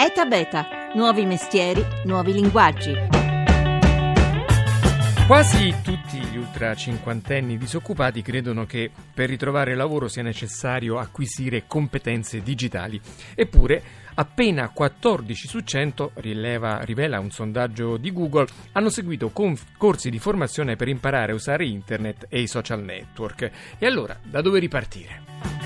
[0.00, 2.94] ETA Beta, nuovi mestieri, nuovi linguaggi.
[5.26, 12.44] Quasi tutti gli ultra cinquantenni disoccupati credono che per ritrovare lavoro sia necessario acquisire competenze
[12.44, 13.00] digitali.
[13.34, 13.82] Eppure,
[14.14, 20.20] appena 14 su 100, rileva, rivela un sondaggio di Google, hanno seguito conf- corsi di
[20.20, 23.50] formazione per imparare a usare internet e i social network.
[23.78, 25.57] E allora, da dove ripartire?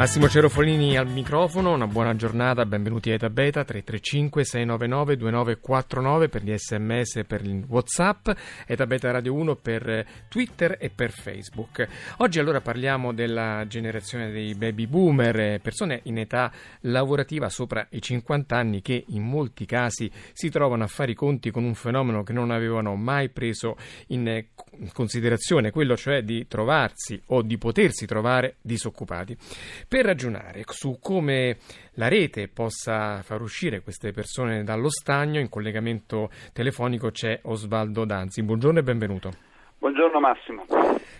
[0.00, 6.42] Massimo Cerofolini al microfono, una buona giornata, benvenuti a Eta Beta 335 699 2949 per
[6.42, 8.30] gli sms e per il whatsapp,
[8.66, 11.86] Eta Beta Radio 1 per Twitter e per Facebook.
[12.16, 18.56] Oggi allora parliamo della generazione dei baby boomer, persone in età lavorativa sopra i 50
[18.56, 22.32] anni che in molti casi si trovano a fare i conti con un fenomeno che
[22.32, 23.76] non avevano mai preso
[24.06, 24.46] in
[24.94, 29.36] considerazione, quello cioè di trovarsi o di potersi trovare disoccupati.
[29.90, 31.56] Per ragionare su come
[31.94, 38.44] la rete possa far uscire queste persone dallo stagno, in collegamento telefonico c'è Osvaldo Danzi.
[38.44, 39.49] Buongiorno e benvenuto.
[39.80, 40.66] Buongiorno Massimo.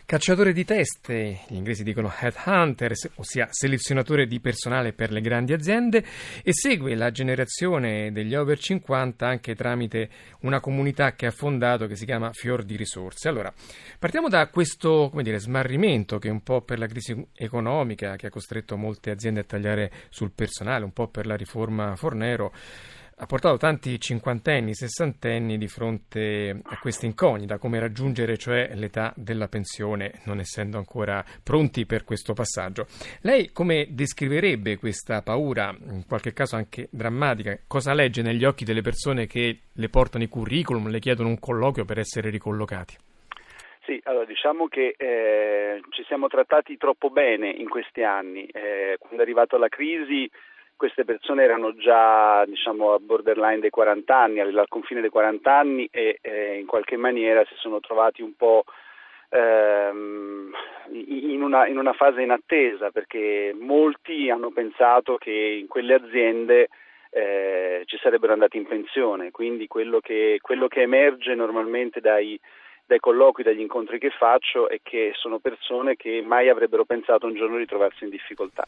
[0.04, 6.04] Cacciatore di teste, gli inglesi dicono headhunter, ossia selezionatore di personale per le grandi aziende
[6.42, 11.96] e segue la generazione degli over 50 anche tramite una comunità che ha fondato che
[11.96, 13.28] si chiama Fior di Risorse.
[13.28, 13.50] Allora,
[13.98, 18.76] partiamo da questo dire, smarrimento che un po' per la crisi economica che ha costretto
[18.76, 22.52] molte aziende a tagliare sul personale, un po' per la riforma Fornero
[23.20, 29.46] ha portato tanti cinquantenni, sessantenni di fronte a questa incognita, come raggiungere cioè l'età della
[29.46, 32.86] pensione, non essendo ancora pronti per questo passaggio.
[33.20, 37.58] Lei come descriverebbe questa paura, in qualche caso anche drammatica?
[37.66, 41.84] Cosa legge negli occhi delle persone che le portano i curriculum, le chiedono un colloquio
[41.84, 42.96] per essere ricollocati?
[43.84, 48.46] Sì, allora diciamo che eh, ci siamo trattati troppo bene in questi anni.
[48.46, 50.30] Eh, quando è arrivata la crisi
[50.80, 55.86] queste persone erano già diciamo, a borderline dei 40 anni, al confine dei 40 anni
[55.92, 58.64] e eh, in qualche maniera si sono trovati un po'
[59.28, 60.50] ehm,
[60.92, 66.70] in, una, in, una, fase in attesa perché molti hanno pensato che in quelle aziende
[67.10, 72.40] eh, ci sarebbero andati in pensione, quindi quello che, quello che emerge normalmente dai,
[72.86, 77.34] dai colloqui, dagli incontri che faccio è che sono persone che mai avrebbero pensato un
[77.34, 78.66] giorno di trovarsi in difficoltà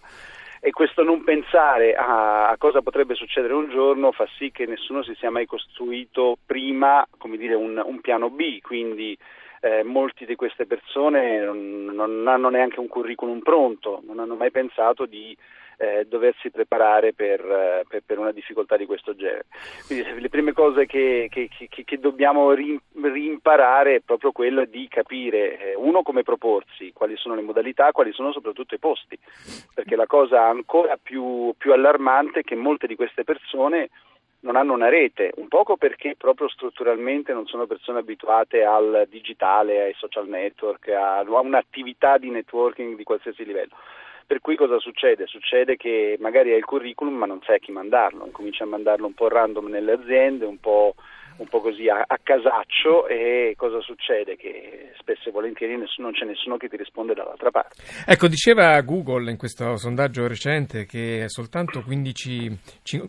[0.64, 5.12] e questo non pensare a, cosa potrebbe succedere un giorno fa sì che nessuno si
[5.18, 7.04] sia mai costruito prima
[7.36, 9.18] dire, un, un, piano B, quindi
[9.62, 14.50] eh, molti di queste persone non, non, hanno neanche un curriculum pronto, non hanno mai
[14.50, 15.36] pensato di
[15.76, 19.46] eh, doversi preparare per, eh, per, per, una difficoltà di questo genere.
[19.86, 25.58] Quindi le prime cose che, che, che, che dobbiamo rimparare è proprio quello di capire,
[25.58, 29.16] eh, uno, come proporsi, quali sono le modalità, quali sono soprattutto i posti,
[29.72, 33.90] perché la cosa ancora più, più allarmante è che molte di queste persone
[34.42, 39.82] non hanno una rete, un poco perché proprio strutturalmente non sono persone abituate al digitale,
[39.82, 43.76] ai social network, a, un'attività di networking di qualsiasi livello.
[44.26, 45.26] Per cui cosa succede?
[45.26, 49.06] Succede che magari hai il curriculum ma non sai a chi mandarlo, incominci a mandarlo
[49.06, 50.94] un po' random nelle aziende, un po'
[51.42, 54.36] un po' così a, a, casaccio e cosa succede?
[54.36, 57.82] Che spesso e volentieri nessuno, non c'è nessuno che ti risponde dall'altra parte.
[58.06, 62.58] Ecco, diceva Google in questo sondaggio recente che soltanto 15,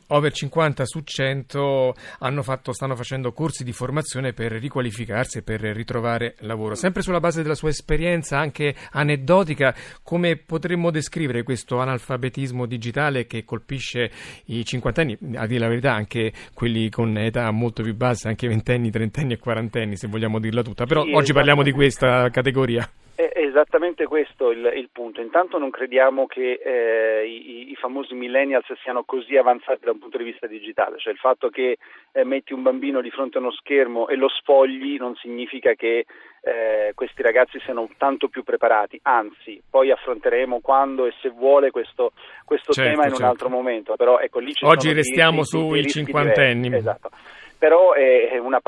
[0.07, 1.93] over 50 su 100
[2.41, 6.75] fatto, stanno facendo corsi di formazione per riqualificarsi e per ritrovare lavoro.
[6.75, 9.73] Sempre sulla base della sua esperienza anche aneddotica,
[10.03, 14.11] come potremmo descrivere questo analfabetismo digitale che colpisce
[14.45, 18.89] i cinquantenni, a dire la verità anche quelli con età molto più bassa, anche ventenni,
[18.89, 20.85] trentenni e quarantenni, se vogliamo dirla tutta.
[20.85, 22.87] Però sì, oggi parliamo di questa categoria.
[23.15, 25.21] È esattamente questo il, il punto.
[25.21, 30.17] Intanto non crediamo che eh, i, i, famosi millennials siano così avanzati da un punto
[30.17, 31.77] di vista digitale, cioè il fatto che
[32.11, 36.05] eh, metti un bambino di fronte a uno schermo e lo sfogli non significa che
[36.41, 42.13] eh, questi ragazzi siano tanto più preparati, anzi poi affronteremo quando e se vuole questo,
[42.43, 43.23] questo certo, tema in certo.
[43.23, 43.95] un altro momento.
[43.95, 46.73] Però, ecco, Oggi restiamo sui cinquantenni.
[46.73, 47.09] Esatto
[47.63, 48.59] però è, una,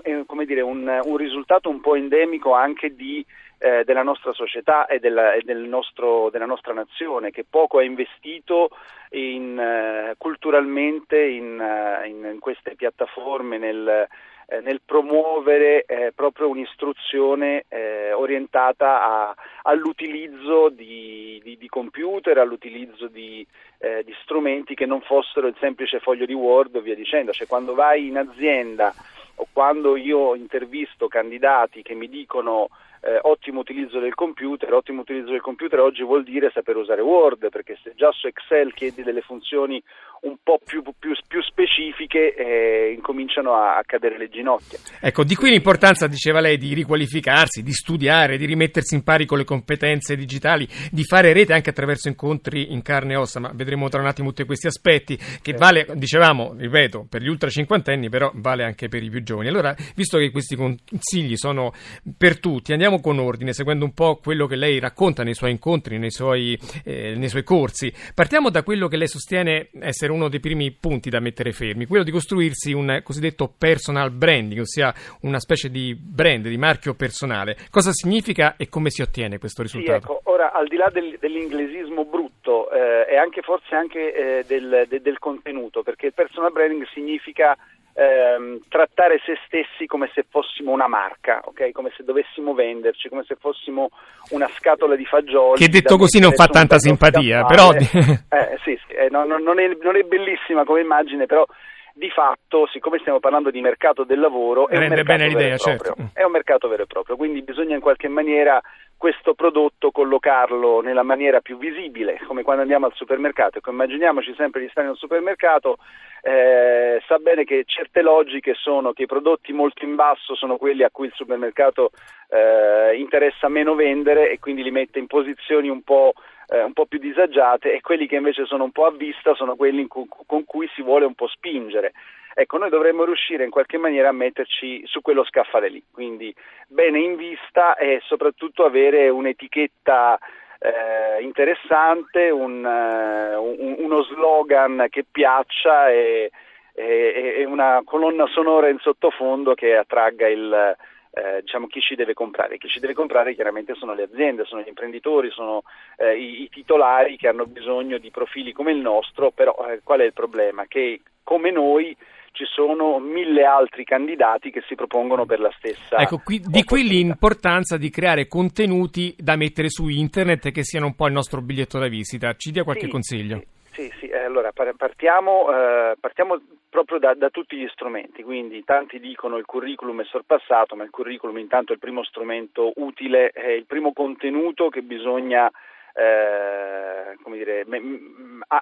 [0.00, 3.22] è dire, un, un, risultato un po' endemico anche di,
[3.58, 7.82] eh, della nostra società e, della, e del nostro, della nostra nazione, che poco ha
[7.82, 8.70] investito
[9.10, 14.08] in, uh, culturalmente in, uh, in, queste piattaforme, nel,
[14.46, 23.06] eh, nel promuovere eh, proprio un'istruzione eh, orientata a, all'utilizzo di, di, di, computer, all'utilizzo
[23.06, 23.46] di,
[23.78, 27.32] eh, di, strumenti che non fossero il semplice foglio di Word o via dicendo.
[27.32, 28.92] Cioè, quando vai in azienda
[29.36, 32.68] o quando io intervisto candidati che mi dicono
[33.04, 37.48] eh, ottimo utilizzo del computer, ottimo utilizzo del computer oggi vuol dire saper usare Word,
[37.50, 39.82] perché se già su Excel chiedi delle funzioni
[40.22, 44.78] un po' più, più, più specifiche eh, incominciano a, a, cadere le ginocchia.
[45.00, 49.38] Ecco, di qui l'importanza, diceva lei, di riqualificarsi, di studiare, di rimettersi in pari con
[49.38, 53.88] le competenze digitali, di fare rete anche attraverso incontri in carne e ossa, ma vedremo
[53.88, 58.30] tra un attimo tutti questi aspetti, che vale, dicevamo, ripeto, per gli ultra cinquantenni, però
[58.34, 59.48] vale anche per i più giovani.
[59.48, 61.72] Allora, visto che questi consigli sono
[62.16, 65.98] per tutti, andiamo con ordine, seguendo un po' quello che lei racconta nei suoi incontri,
[65.98, 67.92] nei suoi, eh, nei suoi corsi.
[68.14, 72.04] Partiamo da quello che lei sostiene essere uno dei primi punti da mettere fermi, quello
[72.04, 77.56] di costruirsi un cosiddetto personal branding, ossia una specie di brand, di marchio personale.
[77.70, 80.00] Cosa significa e come si ottiene questo risultato?
[80.00, 84.44] Sì, ecco, ora al di là del, dell'inglesismo brutto eh, e anche forse anche eh,
[84.46, 87.56] del, de, del contenuto, perché il personal branding significa
[87.94, 91.72] ehm, trattare se stessi come se fossimo una marca, okay?
[91.72, 93.90] come se dovessimo venderci, come se fossimo
[94.30, 95.58] una scatola di fagioli.
[95.58, 97.72] Che detto così non fa tanta simpatia, però...
[97.76, 101.44] eh, sì, sì eh, no, no, non, è, non è bellissima come immagine, però
[101.94, 105.94] di fatto, siccome stiamo parlando di mercato del lavoro, è, un mercato, certo.
[106.14, 108.60] è un mercato vero e proprio, quindi bisogna in qualche maniera
[109.02, 113.58] questo prodotto collocarlo nella maniera più visibile, come quando andiamo al supermercato.
[113.58, 115.78] Ecco, immaginiamoci sempre di stare in un supermercato,
[116.22, 120.84] eh, sa bene che certe logiche sono che i prodotti molto in basso sono quelli
[120.84, 121.90] a cui il supermercato
[122.30, 126.12] eh, interessa meno vendere e quindi li mette in posizioni un po'
[126.46, 129.56] eh, un po' più disagiate e quelli che invece sono un po' a vista sono
[129.56, 131.92] quelli con cui si vuole un po' spingere.
[132.34, 136.34] Ecco, noi dovremmo riuscire in qualche maniera a metterci su quello scaffale lì, quindi
[136.66, 140.18] bene in vista e soprattutto avere un'etichetta
[140.58, 146.30] eh, interessante, un, uh, un, uno slogan che piaccia e,
[146.72, 150.76] e, e, una colonna sonora in sottofondo che attragga il,
[151.14, 152.58] eh, diciamo, chi ci deve comprare.
[152.58, 155.62] Chi ci deve comprare chiaramente sono le aziende, sono gli imprenditori, sono
[155.96, 160.00] eh, i, i, titolari che hanno bisogno di profili come il nostro, però eh, qual
[160.00, 160.64] è il problema?
[160.66, 161.96] Che come noi
[162.32, 165.96] ci sono mille altri candidati che si propongono per la stessa.
[165.96, 170.94] Ecco, qui, di qui l'importanza di creare contenuti da mettere su internet che siano un
[170.94, 172.34] po' il nostro biglietto da visita.
[172.34, 173.38] Ci dia qualche sì, consiglio?
[173.38, 173.60] Sì.
[173.72, 176.38] Sì, sì, eh, allora partiamo, eh, partiamo
[176.68, 180.90] proprio da, da, tutti gli strumenti, quindi tanti dicono il curriculum è sorpassato, ma il
[180.90, 185.50] curriculum intanto è il primo strumento utile, è il primo contenuto che bisogna
[185.94, 187.66] eh, come dire,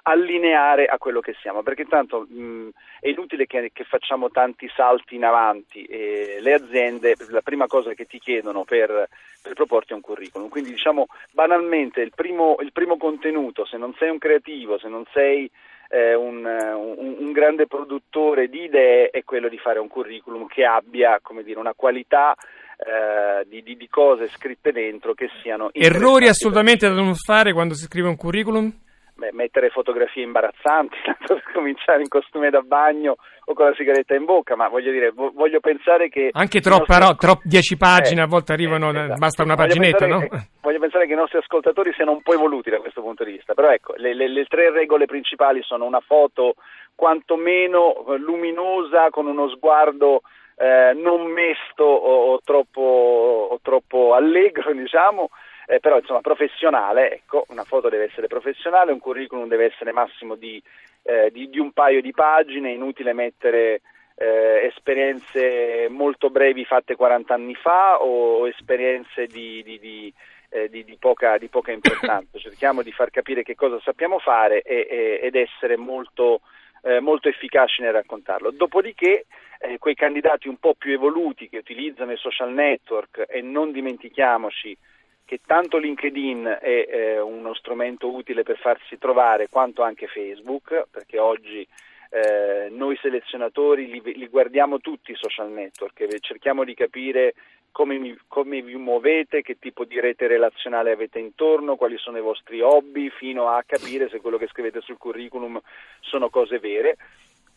[0.03, 2.69] allineare a quello che siamo, perché tanto mh,
[2.99, 7.93] è inutile che, che, facciamo tanti salti in avanti e le aziende la prima cosa
[7.93, 9.07] che ti chiedono per,
[9.41, 13.93] per proporti è un curriculum, quindi diciamo banalmente il primo, il primo, contenuto, se non
[13.97, 15.49] sei un creativo, se non sei
[15.89, 20.65] eh, un, un, un, grande produttore di idee è quello di fare un curriculum che
[20.65, 22.35] abbia dire, una qualità
[22.83, 25.69] eh, di, di, di, cose scritte dentro che siano...
[25.71, 28.73] Errori assolutamente da non fare quando si scrive un curriculum?
[29.13, 34.15] Beh, mettere fotografie imbarazzanti, tanto per cominciare in costume da bagno o con la sigaretta
[34.15, 36.29] in bocca, ma voglio dire, voglio pensare che...
[36.31, 37.05] Anche troppa, nostri...
[37.05, 39.19] no, troppo, dieci pagine, eh, a volte arrivano, eh, esatto.
[39.19, 40.19] basta una voglio paginetta, no?
[40.21, 40.29] Che,
[40.61, 43.53] voglio pensare che i nostri ascoltatori siano un po' evoluti da questo punto di vista,
[43.53, 46.55] però ecco, le, le, le tre regole principali sono una foto
[46.95, 50.21] quantomeno luminosa, con uno sguardo
[50.55, 55.29] eh, non mesto o, o, troppo, o, troppo, allegro, diciamo,
[55.67, 60.35] eh, però insomma professionale, ecco, una foto deve essere professionale, un curriculum deve essere massimo
[60.35, 60.61] di,
[61.03, 63.81] eh, di, di un paio di pagine, è inutile mettere
[64.15, 70.13] eh, esperienze molto brevi fatte 40 anni fa o esperienze di, di, di
[70.51, 72.37] eh, di, di, poca, di, poca, importanza.
[72.37, 76.41] Cerchiamo di far capire che cosa sappiamo fare e, e, ed essere molto,
[76.83, 78.51] eh, molto efficaci nel raccontarlo.
[78.51, 79.25] Dopodiché
[79.61, 84.75] eh, quei candidati un po' più evoluti che utilizzano i social network e non dimentichiamoci
[85.23, 91.19] che tanto LinkedIn è eh, uno strumento utile per farsi trovare quanto anche Facebook, perché
[91.19, 91.65] oggi
[92.09, 97.35] eh, noi selezionatori li, li, guardiamo tutti i social network e cerchiamo di capire
[97.71, 102.21] come, mi, come, vi muovete, che tipo di rete relazionale avete intorno, quali sono i
[102.21, 105.57] vostri hobby, fino a capire se quello che scrivete sul curriculum
[106.01, 106.97] sono cose vere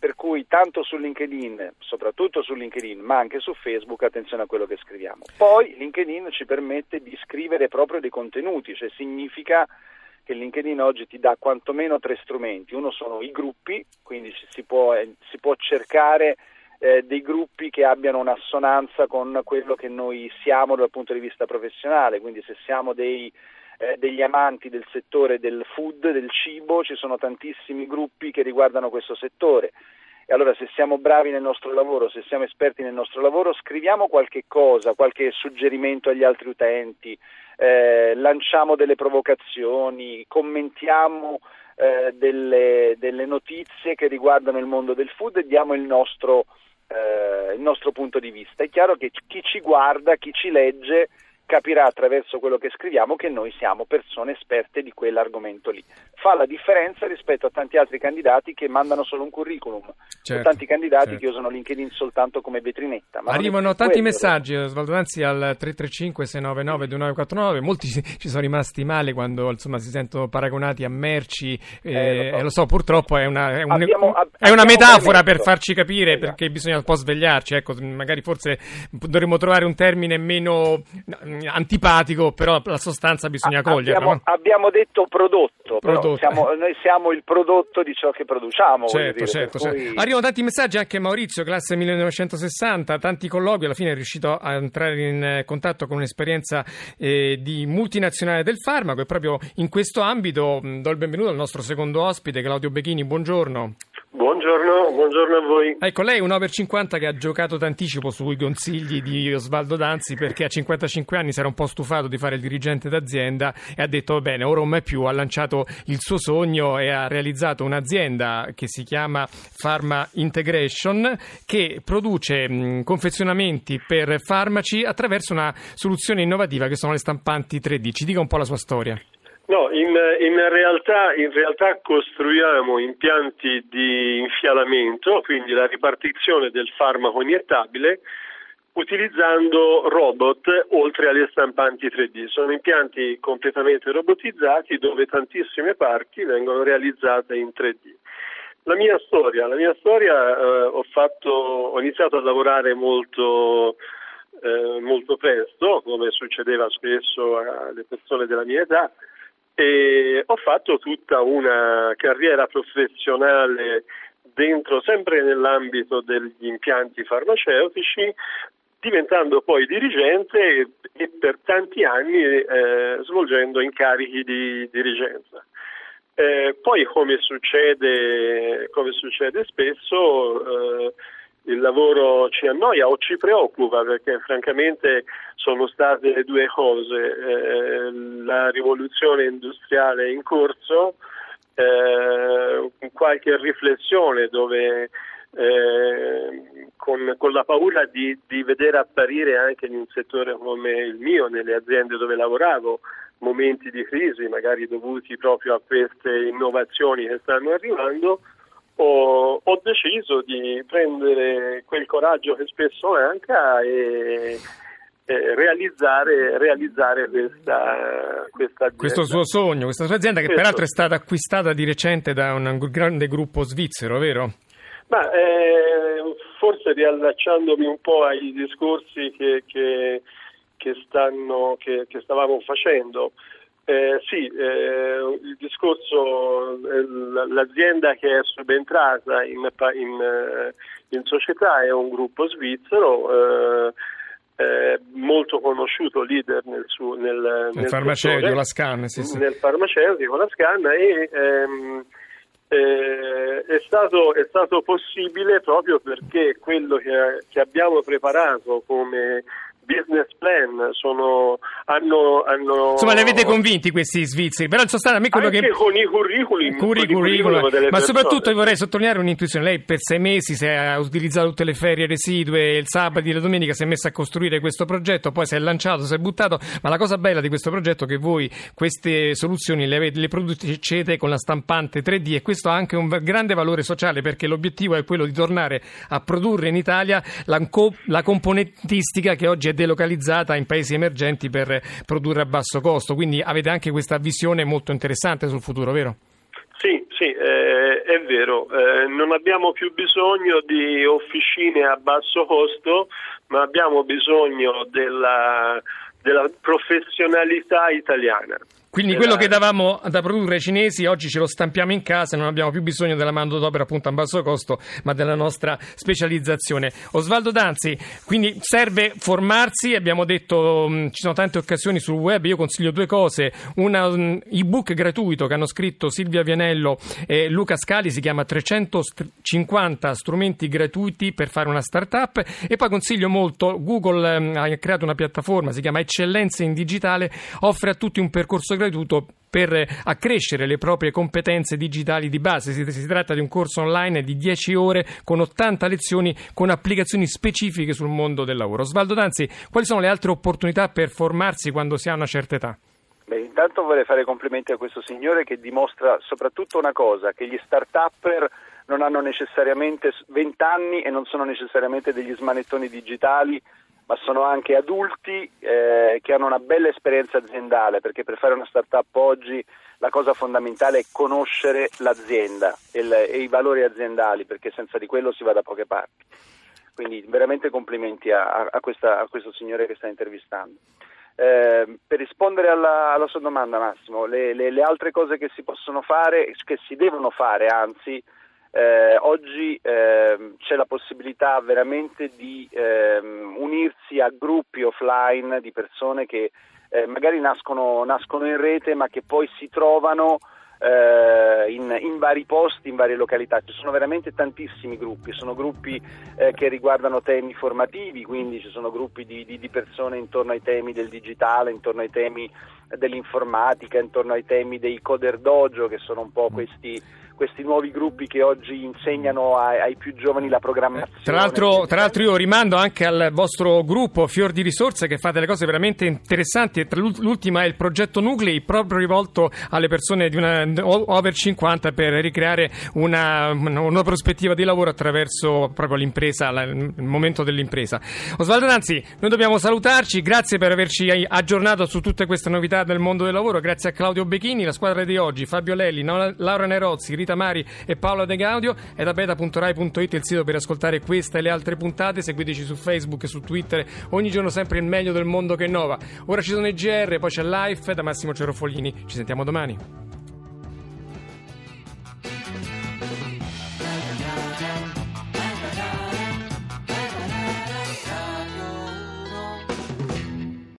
[0.05, 4.67] per cui tanto su LinkedIn, soprattutto su LinkedIn, ma anche su Facebook, attenzione a quello
[4.67, 5.23] che scriviamo.
[5.39, 9.67] Poi LinkedIn ci permette di scrivere proprio dei contenuti, cioè significa
[10.23, 12.75] che LinkedIn oggi ti dà quantomeno tre strumenti.
[12.75, 16.37] Uno sono i gruppi, quindi si può, eh, si può cercare
[16.81, 21.47] eh, dei gruppi che abbiano un'assonanza con quello che noi siamo dal punto di vista
[21.47, 23.33] professionale, quindi se siamo dei
[23.79, 28.91] eh, degli amanti del settore del food, del cibo, ci sono tantissimi gruppi che riguardano
[28.91, 29.73] questo settore.
[30.27, 34.09] E allora se siamo bravi nel nostro lavoro, se siamo esperti nel nostro lavoro, scriviamo
[34.09, 37.19] qualche cosa, qualche suggerimento agli altri utenti,
[37.57, 41.41] eh, lanciamo delle provocazioni, commentiamo
[41.77, 46.47] eh, delle, delle, notizie che riguardano il mondo del food e diamo il nostro,
[46.89, 48.63] eh, il nostro punto di vista.
[48.63, 51.09] È chiaro che chi ci guarda, chi ci legge,
[51.47, 55.85] capirà attraverso quello che scriviamo che noi siamo persone esperte di quell'argomento lì.
[56.15, 59.83] Fa la differenza rispetto a tanti altri candidati che mandano solo un curriculum,
[60.23, 61.21] certo, tanti candidati certo.
[61.21, 63.21] che usano LinkedIn soltanto come vetrinetta.
[63.25, 64.09] Arrivano tanti quello.
[64.09, 70.85] messaggi, Osvaldo Danzi, al 335-699-2949, molti ci sono rimasti male quando insomma, si sentono paragonati
[70.85, 72.43] a merci, eh, eh, lo, so.
[72.43, 72.65] lo, so.
[72.67, 76.27] purtroppo è una, è un, abbiamo, è una metafora per farci capire esatto.
[76.27, 78.59] perché bisogna un po' svegliarci, ecco, magari forse
[78.91, 80.83] dovremmo trovare un termine meno
[81.47, 83.97] antipatico, però la sostanza bisogna cogliere.
[83.97, 86.17] Abbiamo, abbiamo detto prodotto, prodotto.
[86.17, 88.87] Siamo, noi siamo il prodotto di ciò che produciamo.
[88.87, 89.77] Certo, certo, certo.
[89.77, 89.93] Cui...
[89.97, 95.01] Arrivano tanti messaggi anche Maurizio, classe 1960, tanti colloqui, alla fine è riuscito a entrare
[95.01, 96.65] in contatto con un'esperienza
[96.99, 101.63] eh, di multinazionale del farmaco e proprio in questo ambito do il benvenuto al nostro
[101.63, 103.75] secondo ospite, Claudio Bechini, buongiorno.
[104.17, 105.77] Buongiorno, buongiorno, a voi.
[105.77, 110.15] Ecco, lei è un over 50 che ha giocato d'anticipo sui consigli di Osvaldo Danzi
[110.15, 113.83] perché a 55 anni si era un po' stufato di fare il dirigente d'azienda e
[113.83, 117.65] ha detto, bene, ora o mai più, ha lanciato il suo sogno e ha realizzato
[117.65, 119.27] un'azienda che si chiama
[119.61, 126.99] Pharma Integration che produce mh, confezionamenti per farmaci attraverso una soluzione innovativa che sono le
[126.99, 127.91] stampanti 3D.
[127.91, 128.97] Ci dica un po' la sua storia.
[129.47, 129.89] No, in,
[130.21, 138.01] in, realtà, in, realtà, costruiamo impianti di infialamento, quindi la ripartizione del farmaco iniettabile,
[138.73, 142.27] utilizzando robot oltre alle stampanti 3D.
[142.29, 147.95] Sono impianti completamente robotizzati dove tantissime parti vengono realizzate in 3D.
[148.63, 153.77] La mia storia, la mia storia eh, ho, fatto, ho, iniziato a lavorare molto,
[154.41, 158.91] eh, molto presto, come succedeva spesso alle persone della mia età,
[159.55, 163.85] e ho fatto tutta una carriera professionale
[164.35, 168.13] dentro sempre nell'ambito degli impianti farmaceutici
[168.81, 175.43] diventando poi dirigente e, per tanti anni eh, svolgendo incarichi di dirigenza.
[176.17, 180.95] Eh, poi come succede, come succede spesso eh,
[181.47, 187.93] il lavoro ci annoia o ci preoccupa perché francamente sono state due cose, eh,
[188.25, 190.95] la rivoluzione industriale in corso,
[191.55, 194.91] eh, qualche riflessione dove
[195.37, 200.97] eh, con, con, la paura di, di, vedere apparire anche in un settore come il
[200.97, 202.81] mio, nelle aziende dove lavoravo,
[203.19, 208.21] momenti di crisi magari dovuti proprio a queste innovazioni che stanno arrivando,
[208.77, 214.39] ho, ho, deciso di prendere quel coraggio che spesso manca e,
[215.05, 220.43] e realizzare, realizzare questa, questa questo suo sogno, questa sua azienda che questo.
[220.43, 224.33] peraltro è stata acquistata di recente da un grande gruppo svizzero, vero?
[224.89, 230.03] Ma, eh, forse riallacciandomi un po' ai discorsi che, che,
[230.57, 233.13] che, stanno, che stavamo facendo.
[233.67, 236.87] Eh, sì, eh, il discorso, eh,
[237.33, 240.55] l'azienda che è subentrata in, in, eh,
[240.91, 243.73] in, società è un gruppo svizzero
[244.37, 249.17] eh, molto conosciuto, leader nel, suo, nel, nel, farmaceutico, la Scan, sì, sì.
[249.17, 251.85] nel farmaceutico, la Scan e ehm,
[252.49, 259.25] è stato, è, stato, possibile proprio perché quello che, che abbiamo preparato come
[259.65, 262.73] business plan, sono, hanno, hanno...
[262.73, 265.49] Insomma, li avete convinti questi svizzeri, però in sostanza a me quello Anche che...
[265.51, 267.81] con i curriculum, curriculum, ma persone.
[267.81, 272.57] soprattutto vorrei sottolineare un'intuizione, lei per sei mesi si è utilizzato tutte le ferie residue,
[272.57, 275.39] il sabato e la domenica si è messo a costruire questo progetto, poi si è
[275.39, 279.15] lanciato, si è buttato, ma la cosa bella di questo progetto è che voi queste
[279.15, 283.35] soluzioni le, avete, le producete con la stampante 3D e questo ha anche un grande
[283.35, 287.41] valore sociale perché l'obiettivo è quello di tornare a produrre in Italia la,
[287.87, 292.95] la componentistica che oggi è delocalizzata in paesi emergenti per produrre a basso costo.
[292.95, 295.97] Quindi avete anche questa visione molto interessante sul futuro, vero?
[296.59, 298.49] Sì, sì, eh, è vero.
[298.51, 302.89] Eh, non abbiamo più bisogno di officine a basso costo,
[303.29, 305.61] ma abbiamo bisogno della,
[306.03, 308.39] della professionalità italiana.
[308.75, 312.19] Quindi quello che davamo da produrre ai cinesi oggi ce lo stampiamo in casa e
[312.19, 316.73] non abbiamo più bisogno della manodopera appunto a basso costo, ma della nostra specializzazione.
[316.91, 322.35] Osvaldo Danzi, quindi serve formarsi, abbiamo detto mh, ci sono tante occasioni sul web, io
[322.35, 326.77] consiglio due cose, un um, ebook gratuito che hanno scritto Silvia Vianello
[327.07, 332.21] e Luca Scali, si chiama 350 strumenti gratuiti per fare una startup.
[332.49, 337.09] E poi consiglio molto, Google um, ha creato una piattaforma, si chiama Eccellenze in Digitale,
[337.43, 338.63] offre a tutti un percorso gratuito
[339.35, 342.53] per accrescere le proprie competenze digitali di base.
[342.53, 347.09] Si, si tratta di un corso online di 10 ore con 80 lezioni con applicazioni
[347.09, 348.63] specifiche sul mondo del lavoro.
[348.63, 352.57] Osvaldo Danzi, quali sono le altre opportunità per formarsi quando si ha una certa età?
[353.07, 357.39] Beh, intanto vorrei fare complimenti a questo signore che dimostra soprattutto una cosa, che gli
[357.45, 358.31] start-upper
[358.67, 363.43] non hanno necessariamente 20 anni e non sono necessariamente degli smanettoni digitali,
[363.87, 368.47] ma sono anche adulti eh, che hanno una bella esperienza aziendale, perché per fare una
[368.47, 369.45] start-up oggi
[369.79, 374.87] la cosa fondamentale è conoscere l'azienda e, il, e i valori aziendali, perché senza di
[374.87, 376.05] quello si va da poche parti.
[376.75, 380.59] Quindi veramente complimenti a, a, questa, a questo signore che sta intervistando.
[381.17, 385.45] Eh, per rispondere alla, alla, sua domanda, Massimo, le, le, le, altre cose che si
[385.45, 388.03] possono fare, che si devono fare, anzi,
[388.57, 396.07] eh, oggi eh, c'è la possibilità veramente di ehm, unirsi a gruppi offline di persone
[396.07, 396.31] che
[396.69, 400.19] eh, magari nascono, nascono in rete ma che poi si trovano
[400.61, 403.41] eh, in, in, vari posti, in varie località.
[403.41, 405.83] Ci sono veramente tantissimi gruppi, sono gruppi
[406.17, 410.43] eh, che riguardano temi formativi, quindi ci sono gruppi di, di, di, persone intorno ai
[410.43, 412.31] temi del digitale, intorno ai temi
[412.69, 416.81] dell'informatica, intorno ai temi dei coder dojo, che sono un po' questi
[417.15, 421.03] questi nuovi gruppi che oggi insegnano ai, ai più giovani la programmazione.
[421.03, 425.11] Tra l'altro, tra l'altro, io rimando anche al vostro gruppo Fior di Risorse che fa
[425.11, 426.67] delle cose veramente interessanti.
[426.71, 432.51] L'ultima è il progetto Nuclei, proprio rivolto alle persone di una over 50 per ricreare
[432.75, 437.81] una, una prospettiva di lavoro attraverso proprio l'impresa, il momento dell'impresa.
[438.19, 443.05] Osvaldo Nanzi, noi dobbiamo salutarci, grazie per averci aggiornato su tutte queste novità del mondo
[443.05, 447.15] del lavoro, grazie a Claudio Becchini, la squadra di oggi, Fabio Lelli, Laura Nerozzi, Rita
[447.15, 448.57] Mari e Paola De Gaudio.
[448.75, 452.03] È da beta.rai.it il sito per ascoltare questa e le altre puntate.
[452.03, 453.65] Seguiteci su Facebook e su Twitter.
[453.91, 455.79] Ogni giorno sempre il meglio del mondo che innova.
[456.07, 458.85] Ora ci sono i GR, poi c'è Life da Massimo Cerofolini.
[458.87, 459.94] Ci sentiamo domani.